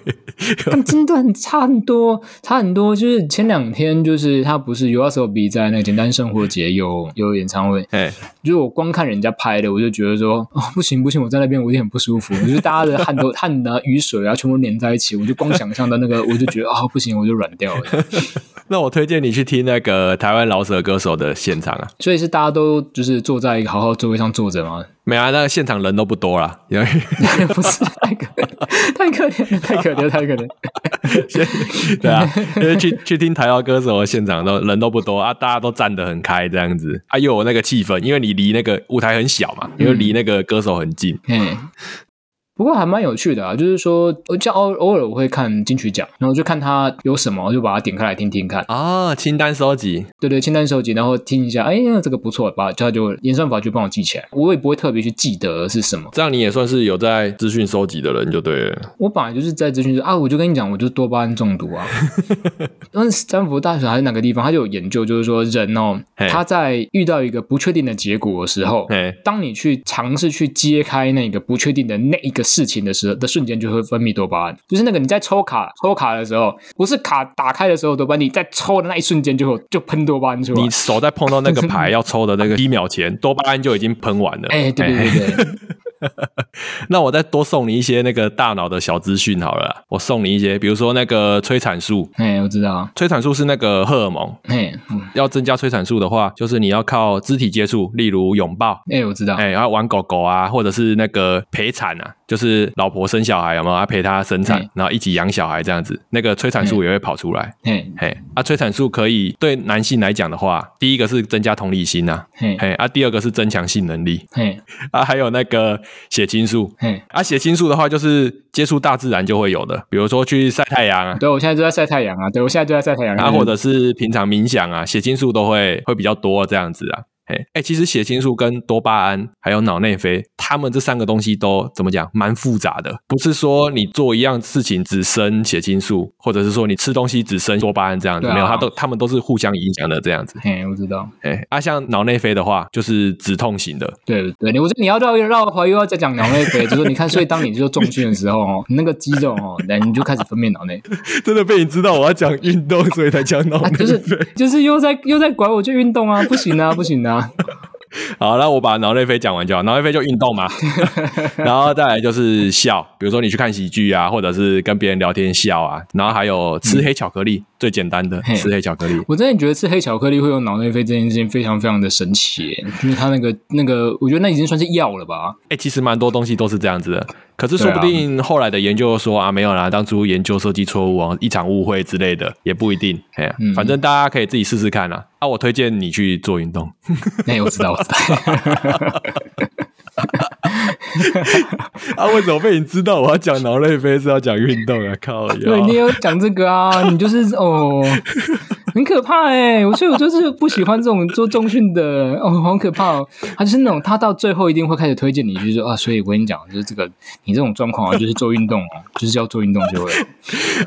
[0.66, 1.68] 但真的很差。
[1.82, 8.12] 多差很多，就是前两天，就是他不是 YOASOBI 在那个简单生活节有有演唱会，哎，
[8.42, 17.82] 就是我光看人家拍的，我就觉得说，哦，不行不行，我在那边我有点不舒服，就是大家的汗都汗啊雨水啊全部粘在一起，我就光想象到那个，我就觉得啊、哦、不行，我就软掉了。
[18.68, 24.84] 那我推荐你去听那个台湾老舍歌手的现场啊，所以是大家都就是坐在一个好好座位上坐着吗？
[25.04, 26.86] 没啊，那个现场人都不多啦，因为
[27.54, 28.26] 不是太可
[28.94, 30.48] 太可怜了，太可怜，太可怜。
[32.00, 41.18] 对啊，因为去去听台湾歌手的现场都人都不多啊，大家都站得很开这样子啊，又有那个气氛，因为你离那个舞台很小嘛，因为离那个歌手很近。
[41.28, 41.56] 嗯
[42.61, 56.11] 不过还蛮有趣的啊，就是说，就偶偶尔我会看金曲奖，然后就看他有什么，我就把它点开来听听看啊，清单收集，对对，清单收集，然后听一下，哎，那这个不错，把他就演算法就帮我记起来，我也不会特别去记得是什么。
[56.12, 58.94] 这样你也算是有在资讯收集的人就对了。
[58.99, 61.87] 我本来就是在资讯说啊，我就跟你讲，我就是多巴胺中毒啊。
[62.92, 68.87] 因为斯坦福大学还是哪个地方，他就有研究，就是说人哦，他在遇到一个不确定的结果的时候，
[69.25, 74.56] 当你去尝试去揭开那个不确定的那一个事情的时候的瞬间，就会分泌多巴胺。
[74.68, 80.62] 就是那个你在抽卡抽卡的时候，不是卡打开的时候多巴胺，你在抽的那一瞬间就就喷多巴胺出来。
[80.62, 84.48] 你手在碰到那个牌要抽的那个一秒前，多巴胺就已经喷完了。
[84.48, 85.46] 哎，对对对对。
[86.88, 92.10] 那我再多送你一些那个大脑的小资讯好了，我送你一些，比如说那个催产素。
[92.14, 94.34] 哎，我知道，催产素是那个荷尔蒙。
[94.44, 98.82] 哎，嗯，要增加催产素的话，就是你要靠肢体接触，例如拥抱。
[98.90, 99.34] 哎，我知道。
[99.34, 103.74] 哎，要玩狗狗啊，或者是那个陪产啊，就是老婆生小孩有没有？
[103.74, 107.52] 要陪她生产，然后一起养小孩这样子，那个催产素也会跑出来。
[107.64, 114.60] 嘿，嘿，啊，催产素可以对男性来讲的话，第一个是增加同理心呐，嘿，啊，第二个是增强性能力，嘿，
[114.92, 115.80] 啊，还有那个。
[116.08, 121.16] 血清素，嘿，啊，血清素的话，就是接触大自然就会有的，比如说去晒太阳啊。
[121.18, 123.16] 对，我现在就在晒太阳啊，对，我现在就在晒太阳。
[123.16, 127.02] 啊，或者是平常冥想啊，血清素都会会比较多这样子啊。
[127.52, 132.96] 哎，其实血清素跟多巴胺还有脑内啡，他们这三个东西都怎么讲，蛮复杂的。
[133.08, 140.38] 不是说你做一样事情只生血清素，或者是说你吃东西只生多巴胺这样子，啊、没有，它都他们都是互相影响的这样子。
[140.42, 141.08] 嘿，我知道。
[141.22, 143.92] 哎，啊，像脑内啡的话，就是止痛型的。
[144.04, 150.80] 对对，我觉得你要绕一绕回又要再讲脑内啡，就是说你看， 所以当你就重训的时候哦，你那个肌肉哦，来你就开始分泌脑内。
[151.24, 153.78] 真的被你知道我要讲运动，所以才讲脑内啡。
[153.78, 157.19] 就是就是又在又在拐我去运动啊，不行啊，不行啊。
[158.18, 159.62] 好，那我把脑内啡讲完就好。
[159.64, 160.46] 脑内啡就运动嘛，
[161.37, 169.01] 然后再来就是笑，比如说你去看喜剧啊，或者是跟别人聊天笑啊，然后还有吃黑巧克力，嗯、最简单的吃黑巧克力。
[169.07, 175.37] 我真的觉得吃黑巧克力会有脑内啡这件事情非常非常的神奇，因为它那个那个，我觉得那已经算是药了吧？
[175.44, 177.07] 哎、欸，其实蛮多东西都是这样子的。
[177.37, 182.99] 可是说不定后来的研究说啊，啊，没有啦，当初研究设计错误啊，一场误会之类的，也不一定。
[183.14, 185.07] 哎反正大家可以自己试试看啦。
[185.18, 186.73] 啊，我推荐你去做运动。
[187.27, 187.96] 哎、欸，我知道，我知道。
[191.96, 193.00] 啊，为什么被你知道？
[193.00, 194.94] 我要讲脑内啡是要讲运动啊？
[195.00, 195.29] 靠！
[195.37, 196.83] 对，你有讲这个啊？
[196.90, 197.83] 你就是哦。
[198.74, 203.09] 很可怕哎、欸，所以我就是不喜欢这种做重训的哦，好可怕哦。
[203.37, 206.88] 他就是那种，他到最后一定会开始推荐你，就是说啊，所以我跟你讲，就是这个
[207.24, 209.90] 你这种状况啊，就是做运动啊，就是要做运动就会。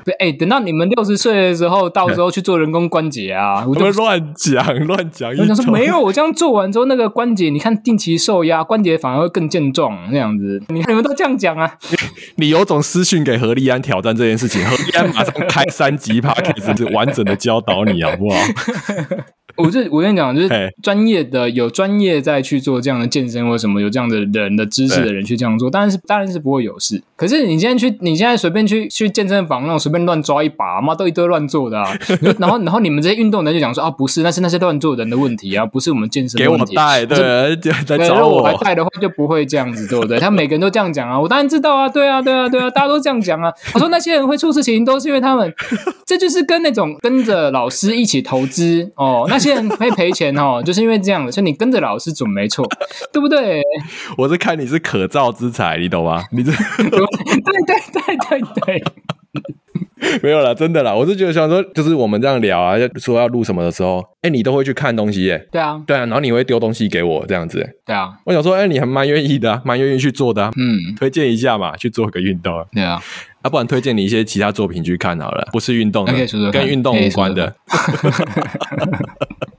[0.04, 5.32] 对，哎，等到你们六十岁的时候，到时候去做人工关节啊，我就乱讲乱讲。
[5.32, 10.62] 我想说没有，我这样做完之后，那个关节你看定期受压，关节反而会更健壮那样子。
[10.68, 11.72] 你看你们都这样讲啊？
[12.38, 17.93] 你有种私讯给何立安挑战这件事情，何立安马上开三级 podcast 是完整的教导你。
[18.02, 18.38] 好不好？
[19.58, 20.50] 我这我跟你讲，就是
[20.82, 27.02] 专业的有专业在去做这样的健身或什么有这样的人的知识的人去这样做，当然是当然是不会有事。
[27.16, 31.86] 可是你现在去，你现在随便去去健身房那种随便乱抓一把，妈都一堆乱做的啊。
[32.40, 36.76] 然后然后你们这些运动人就讲说啊，不是，那是那些乱做人的问题啊，不是我们健身的问题。
[36.76, 38.44] 给我带，对，来找我。
[38.44, 40.20] 我来带的话就不会这样子，对不对？
[40.20, 43.52] 他每个人都这样讲啊，我当然知道啊，对啊，对啊，对啊，大家都这样讲啊。
[43.74, 45.54] 我说那些人会出事情，都是因为他们，
[46.06, 50.36] 这就是跟那种跟着老师一起投资哦，那些人会赔钱。
[50.38, 52.66] 哦， 就是因为这样的，所以你跟着老师准没错，
[53.14, 53.62] 对不对？
[54.18, 56.24] 我是看你是可造之才，你懂吗？
[56.32, 56.98] 你这对对
[57.92, 58.84] 对对对，
[60.22, 65.48] 没有啦，真的啦，我是觉得想说，就是我们这样聊啊，说要录什么的时候，哎、欸，你都会去看东西耶？
[65.52, 73.02] 对啊，对啊，然后你会丢东西给我这样子，对啊，我想说，哎、欸，你还蛮愿意的，蛮愿意去做的，嗯，推荐一下嘛，去做个运动，对啊，要、
[73.44, 77.56] 啊、不然推荐你一些其他作品去看好了，不是运动的，跟运动无关的。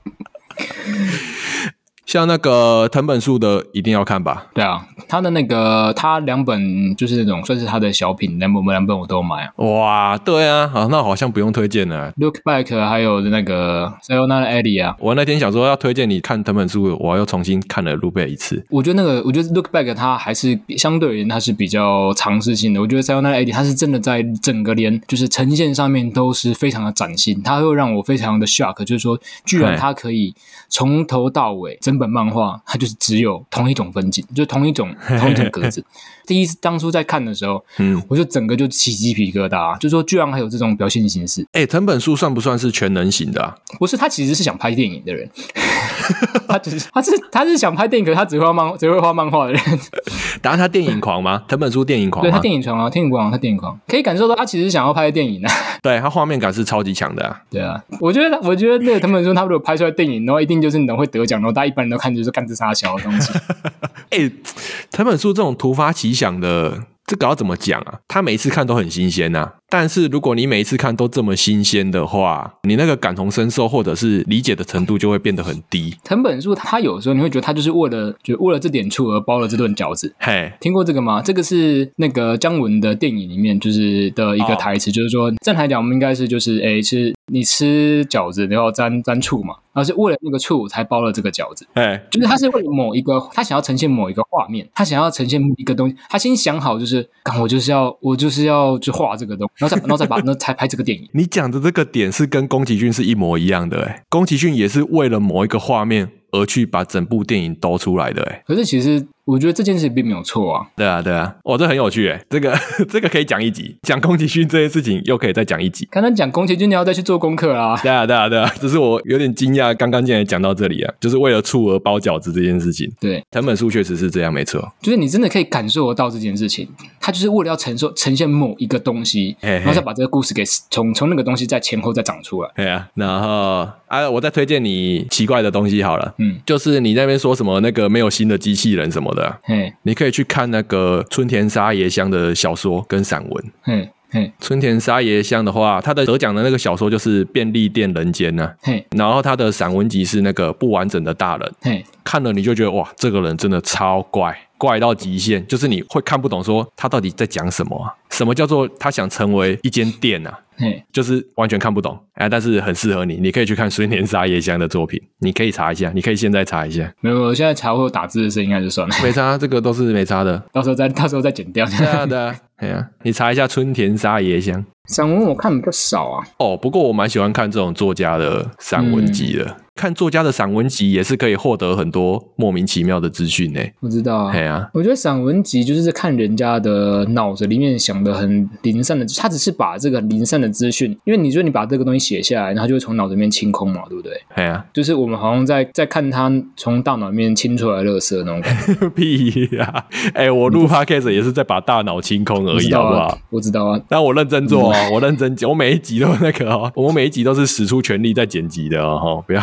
[2.05, 4.45] 像那个藤本树的一定要看吧？
[4.53, 9.51] 对啊，他的那个他两本就是那种算是他的小品，两本两本我都买啊。
[9.57, 12.13] 哇，对啊，好，那好像不用推荐了。
[12.17, 18.63] Look Back 还有那个 Sayonara Eddie 啊，我那天想说要推荐你看藤本树，我又重新看了 Look Back 一次。
[18.69, 22.79] 我觉得那个，我觉得 Look Back 它还是相对而言它是比较尝试性的。
[22.79, 30.35] 我觉得 Sayonara Eddie 它是真的在整个连就是呈现上面都是非常的崭新，它会让我非常的 shock，就是说居然它可以
[30.69, 31.94] 从头到尾整。
[31.95, 35.81] 整本漫画它就是只有同一种风景，就同一种同一种格子。
[36.27, 41.43] 第一次当初在看的时候，嗯，我就整个就起鸡皮疙瘩，就说居然还有这种表现形式。
[41.53, 43.55] 哎、欸，藤本树算不算是全能型的啊？
[43.79, 45.29] 不是，他其实是想拍电影的人，
[46.49, 49.61] 他只是他是他是想拍电影，可是他只会画漫只会画漫画的人。
[50.41, 51.43] 当然，他电影狂吗？
[51.47, 52.23] 藤本树电影狂？
[52.23, 55.47] 对，他电影狂啊，电影狂，他电影狂，可以感受到他其实想要拍电影的。
[55.83, 57.39] 对，他画面感是超级强的啊。
[57.51, 63.31] 对啊，我觉得我觉得那个藤本树他如果拍出来电影，然后一定就是能会得奖，然后大家一般人都看就是干这啥小的东西。
[64.11, 64.31] 哎、
[64.91, 66.83] 藤本树这种突发奇想的。
[67.07, 67.99] 这个要怎么讲啊？
[68.07, 75.93] 他每一次看都很新鲜呐，但是如果你每一次看都这么新鲜的话，你那个感同身受或者是理解的程度就会变得很低。
[76.01, 80.15] 藤本树他有时候你会觉得他就是为了就为了这点醋而包了这顿饺子。
[80.17, 81.21] 嘿，听过这个吗？
[81.21, 89.55] 这个是那个姜文的电影里面就是的一个台词，哦、就是说正常来讲我们应该是就是哎是你吃饺子然后沾沾醋嘛。
[89.75, 97.05] 而是为了那个醋才包了这个饺子，哎，就是他是为了某一个，他想要呈现某一个画面，他想要呈现一个东西，他先想好，就是，
[97.41, 101.09] 我就是要，我就是要去画这个东西，然后再，然后再把那才拍这个电影。
[101.13, 109.07] 你讲的这个点是跟宫崎骏是一模一样的，哎，宫崎骏也是为了某一个画面而去把整部电影兜出来的，哎，可是其实。
[109.25, 110.67] 我觉得这件事并没有错啊。
[110.75, 112.55] 对啊，对啊，哦，这很有趣诶，这个
[112.87, 115.87] 这个可以讲一集，讲宫崎骏这件事情又可以再讲一集。
[115.91, 117.77] 刚刚讲宫崎骏，你要再去做功课啊。
[117.81, 122.91] 对啊，对啊，对啊， 只是我有点惊讶，刚刚竟然讲到这里啊，就是为了醋而包饺子这件事情。
[122.99, 124.71] 对，藤本树确实是这样，没错。
[124.81, 126.67] 就是你真的可以感受得到这件事情，
[127.01, 132.49] 他就是为了要承受呈现某一个东西，嘿嘿然后再把这个故事给从从那个东西在前后再长出来。
[132.55, 139.95] 对啊，然后啊，我再推荐你奇怪的东西好了，嗯，就是你那边说什么那个没有新的机器人什么的，嘿，你。
[139.95, 143.45] 可以去看那个春田沙耶香的小说跟散文。
[143.63, 148.51] 嘿，嘿，村田沙耶香的话，他的得奖的那个小说就是《便利店人间》呢。
[148.61, 151.53] 嘿，然后他的散文集是那个不完整的大人。
[151.61, 157.95] 嘿，看了你就觉得哇，这个人真的超怪，怪到极限，就是你会看不懂，说他到底在讲什么啊？
[158.09, 160.39] 什么叫做他想成为一间店啊？
[160.57, 166.91] 嘿，就是完全看不懂，哎，但是很适合你，你可以去看孙田沙耶香的作品，你可以查一下，你可以现在查一下。
[167.01, 168.95] 没有，我现在查会有打字的声音，还是算了。
[169.03, 171.65] 没差，这个都是没差的，到时候再到时候再剪掉。
[171.65, 176.27] 对啊，对啊，哎呀，你查一下春田沙耶香散文，我看比较少啊。
[176.37, 179.43] 哦，不过我蛮喜欢看这种作家的散文集的。
[179.45, 183.59] 嗯看作家的散文集也是可以获得很多莫名其妙的资讯呢。
[183.81, 194.11] 我知道啊，对啊，我觉得散文集就是看人家的脑子里面想的很零散的，他只是把这个零散的资讯，因为你说你把这个东西写下来，然后就会从脑子里面清空嘛，对不对？
[194.35, 198.89] 对啊，就是我们好像在在看他从大脑里面清出来的垃圾那种感觉。
[198.95, 199.85] 屁呀、啊！
[200.13, 203.17] 哎、欸，我录 podcast 也是在把大脑清空而已，好不好？
[203.29, 209.41] 我知道啊，但我认真做哦， 我认真，我每一集都那个哦，我每一集都是使出全力在剪辑的哦，不要。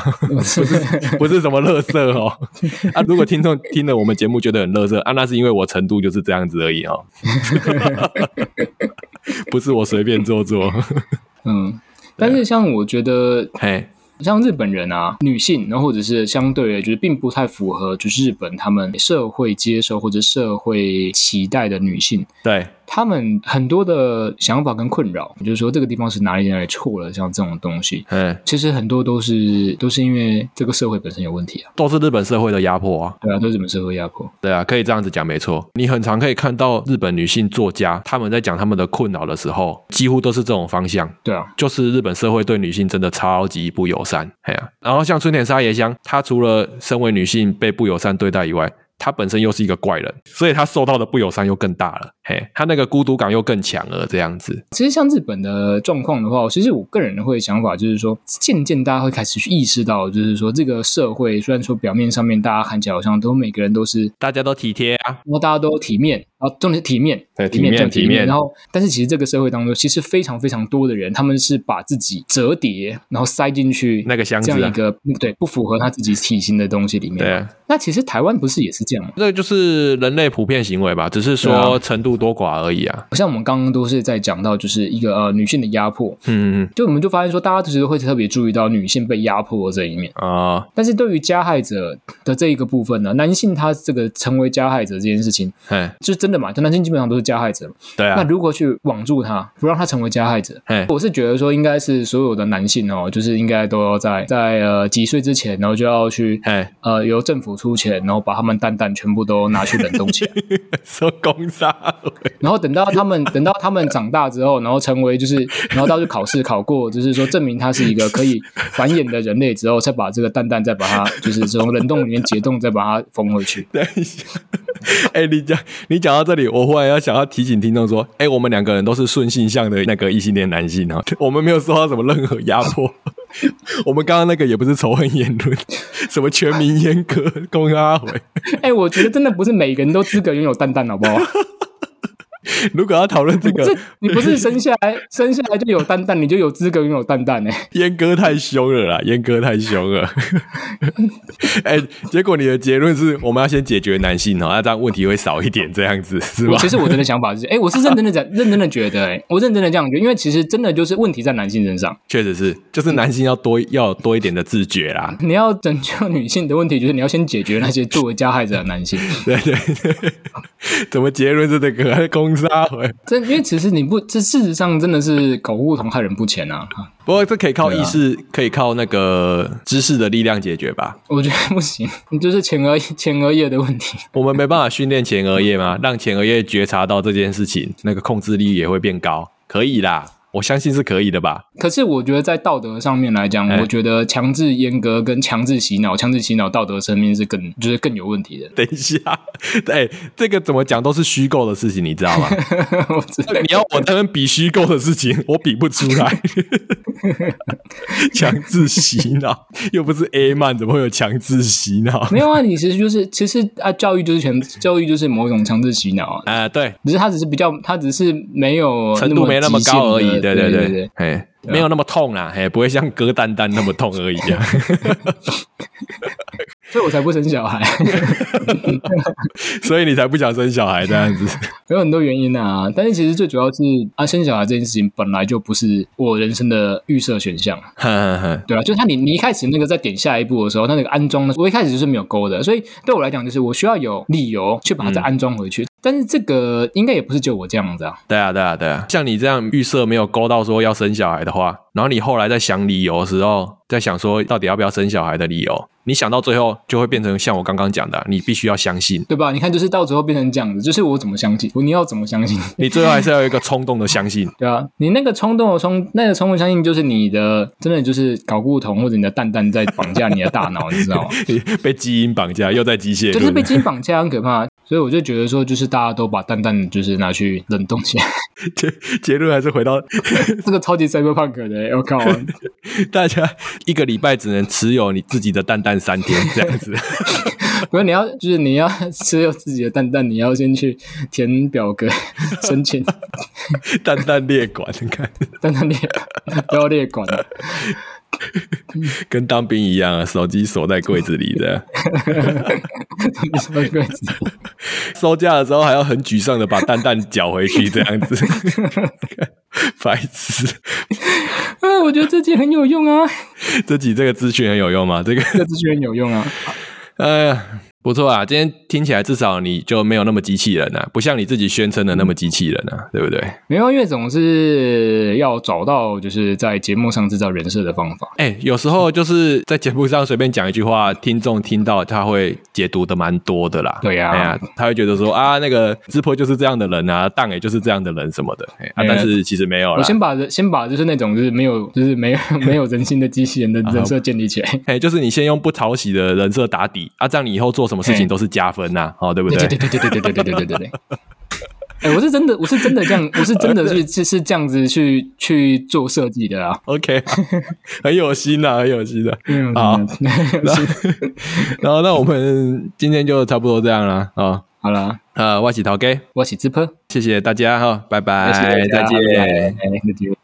[1.19, 2.33] 不是什么垃圾哦，
[2.95, 3.03] 啊！
[3.07, 7.05] 如果听众听了我们节目觉得很垃圾啊，那是因为我程度就是这样子而已哦，
[9.51, 10.73] 不是我随便做做。
[11.45, 11.81] 嗯，
[12.17, 13.87] 但是像我觉得，嘿。
[14.21, 35.67] 像日本人啊，女性，然后或者是相对的，就是并不太符合，就是日本他们社会接受或者社会期待的女性，对他们很多的想法跟困扰，就是说这个地方是哪里哪里错了，像这种东西，嗯，其实很多都是都是因为这个社会本身有问题啊，都是日本社会的压迫啊，对啊，都是日本社会压迫，对啊，可以这样子讲没错。
[35.75, 44.31] 你很常可以看到日本女性作家他们在讲他们的困扰的时候，几乎都是这种方向，对啊，就是日本社会对女性真的超级不友善。
[44.43, 48.71] 哎呀，然后像春田沙耶香，她除了身为女性被不友善对待以外，
[49.03, 52.09] 她本身又是一个怪人，所以他受到的不友善又更大了。
[52.23, 54.65] 嘿，他那个孤独感又更强了，这样子。
[54.71, 66.25] 其实像日本的状况的话，其实我个人的会想法就是说，渐渐大家会开始去意识到，就是说这个社会虽然说表面上面大家看起来好像都每个人都是大家都体贴啊，然后大家都体面。
[66.43, 68.27] 然后重点是体面，对，体面，体面。
[68.27, 77.19] 然后，但是其实这个社会当中，其实非常非常多的人，他们是把自己折叠，然后塞进去那个箱子，这样一个对不符合他自己体型的东西里面。
[77.19, 79.13] 对，那其实台湾不是也是这样吗？
[79.17, 83.07] 这个就是人类普遍行为吧，只是说程度多寡而已啊。
[83.13, 90.67] 像我们刚刚都是在讲到，就是一个呃女性的压迫，嗯嗯嗯，就我们就发现说，大家其实会特别注意到女性被压迫的这一面啊。
[90.75, 96.51] 但是对于加害者的这一个部分呢，男性他这个成为加害者这件事情，哎，就是真的嘛？
[96.51, 97.03] 就男性基本上。
[97.13, 98.15] 都是加害者，对啊。
[98.17, 100.55] 那如何去网住他，不让他成为加害者？
[100.89, 106.41] 我是觉得说，应该是所有的男性哦，就是应该都要在在呃几岁之前，然后就要去
[106.81, 110.33] 呃由政府出钱，然后把他们蛋蛋全部都拿去冷冻起来，
[110.85, 111.75] 说攻杀。
[112.39, 115.37] 然后等到他们 等到他们长大之后，然后成为就是，
[115.71, 118.41] 然后到时考试考过，就是说证明他是一个可以
[118.71, 123.67] 繁衍的人类之后，再把这个蛋蛋再把它就是从冷冻里面解冻，再把它封回去。
[123.73, 124.25] 等一下，
[125.13, 132.93] 哎，你讲你讲到这里，我忽然要想要提醒听众说，哎，我们两个人都是顺性向的那个异性恋男性啊， 我们没有受到什么任何压迫。
[133.87, 135.57] 我们刚刚那个也不是仇恨言论，
[136.11, 138.11] 什么全民阉割，公阿回。
[138.57, 141.17] 哎、欸，我觉得真的不是每个人都资格拥有蛋蛋，好不好？
[142.75, 143.65] 如果要讨论这个，
[144.01, 147.51] 你不是生下来 生下来就有蛋蛋，你就有资格拥有蛋蛋呢？
[147.73, 150.09] 阉割太凶了啦，阉割太凶了。
[151.65, 156.57] 哎、欸，结果你的结论是我们要先解决男性哦，那这样问题会少一点，这样子是吧？
[156.59, 165.17] 其实我真的想法是，哎、欸，我是认真的讲，认真的觉得、欸，哎，我认真的这样觉得，因为其实真的就是问题在男性身上，确实是，就是男性要多要多一点的自觉啦。
[165.21, 168.99] 你要拯救女性的问题，就是你要先解决那些作为加害者的男性。
[169.25, 170.13] 对，对对，
[170.91, 172.09] 怎么结论是这个？
[172.09, 172.93] 公杀回。
[173.07, 176.69] 这因为其实你不，这事实上真的是狗不同害人不浅啊。
[177.05, 180.97] 不过这可以靠意识，啊、可以靠那个知识的力量解决吧？
[181.09, 183.99] 我觉得不行，你就是前额前额叶的问题。
[184.13, 185.79] 我们没办法训练前额叶吗？
[185.83, 190.05] 让前额叶觉察到这件事情，那个控制力也会变高，可以啦。
[190.33, 191.45] 我相信是可以的吧？
[191.59, 198.49] 可是我觉得在道德上面来讲，欸、我觉得强制阉割跟强制洗脑、强制洗脑道德生命是更就是更有问题的。
[198.55, 198.99] 等一下，
[199.65, 202.29] 对、欸、这个怎么讲都是虚构的事情，你知道吗？
[202.97, 203.33] 我知道。
[203.41, 206.21] 你要我在那比虚构的事情，我比不出来。
[208.15, 212.09] 强制洗脑又不是 A 漫，怎么会有强制洗脑？
[212.11, 216.23] 没有啊，你其实就是其实啊，教育就是全教育就是某种强制洗脑啊。
[216.27, 220.22] 呃，对，只是他只是比较，他只是没有程度没那么高而已。
[220.23, 224.43] 对对对对，嘿，没有那么痛啦，嘿，不会像割蛋蛋那么痛而已啊。
[226.73, 227.63] 所以我才不生小孩，
[229.63, 231.27] 所以你才不想生小孩这样子，
[231.69, 232.73] 有很多原因啊。
[232.75, 233.63] 但是其实最主要是
[233.95, 237.59] 啊，生小孩这件事情本来就不是我人生的预设选项。
[238.47, 245.63] 对啊，就是他你你一开始那个在点下一步的时候，他那个安装呢，我一开始就是没有勾的，所以对我来讲，就是我需要有理由去把它再安装回去。
[245.63, 247.93] 嗯但是这个应该也不是就我这样子啊。
[248.07, 248.87] 对啊，对啊，对啊。
[248.89, 259.33] 像你这样预设没有勾到说要生小孩的话，然后你后来在想理由的时候，在想说到底要不要生小孩的理由，你想到最后就会变成像我刚刚讲的，你必须要相信，对吧？
[259.33, 261.51] 你看，就是到最后变成这样子，就是我怎么相信？
[261.55, 262.39] 你要怎么相信？
[262.59, 264.63] 你最后还是要有一个冲动的相信， 对啊。
[264.77, 271.09] 你那个冲动的冲，那个冲动相信，就是你的真的就是搞固同或者你的蛋蛋在绑架你的大脑，你知道吗？
[271.65, 274.47] 被基因绑架，又在机械，就是被基因绑架，很可怕。
[274.73, 278.05] 所以我就觉得说，就是大家都把蛋蛋就是拿去冷冻起来，
[278.57, 279.79] 结结论还是回到
[280.47, 281.99] 这个超级 cyberpunk 的，我靠！
[282.91, 283.29] 大家
[283.67, 286.75] 一个礼拜只能持有你自己的蛋蛋三天这样子。
[287.71, 290.79] 不是你要，就是你要持有自己的蛋蛋，你要先去
[291.11, 291.87] 填表格
[292.43, 292.83] 申请
[293.85, 295.11] 蛋蛋列管，你看
[295.43, 295.79] 蛋蛋列
[296.49, 297.27] 不要列管了。
[299.09, 301.65] 跟当兵一样啊，手机锁在柜子里的。
[303.41, 304.07] 锁在柜子，
[304.95, 308.17] 收假的时候还要很沮丧的把蛋蛋缴回去，这样子。
[309.83, 310.47] 白痴。
[311.61, 313.09] 啊，我觉得这集很有用啊。
[313.67, 315.03] 这集这个资讯很有用吗？
[315.05, 316.27] 这个这个资讯很有用啊。
[316.97, 317.45] 哎呀。
[317.83, 323.21] 不错啊，今天听起来至少你就没有那么机器人啊，不像你自己宣称的那么机器人啊，对不对？
[323.49, 328.09] 没有，因为总是要找到就是在节目上制造人设的方法。
[328.19, 333.81] 哎，有时候就是在节目上随便讲一句话，听众听到他会解读的蛮多的啦。
[333.83, 338.49] 对呀、啊，哎呀，他会觉得说啊，那个直播就是这样的人啊，当也就是这样的人什么的。
[338.59, 339.79] 哎啊，但是其实没有了。
[339.79, 344.61] 我先把先把就是那种就是没有就是没有没有人性的机器人的 人设建立起来。
[344.67, 349.39] 哎，就是你先用不讨喜的人设打底啊，这样你以后做什么事情都是加分呐、啊，哦，对不对？
[349.49, 350.71] 对对对对对对对对对对对对。
[351.81, 356.55] 哎、欸，我是真的，我是真的这样，我是真的是是是这样子去去做设计的啊。
[356.67, 357.03] OK，
[357.83, 359.19] 很有心啊，很有心的。
[359.27, 359.81] 嗯，好。
[361.61, 364.43] 然后，那我们今天就差不多这样了啊。
[364.61, 370.22] 好了，呃，我是陶哥，我是智婆，谢谢大家哈，拜拜，谢谢再见。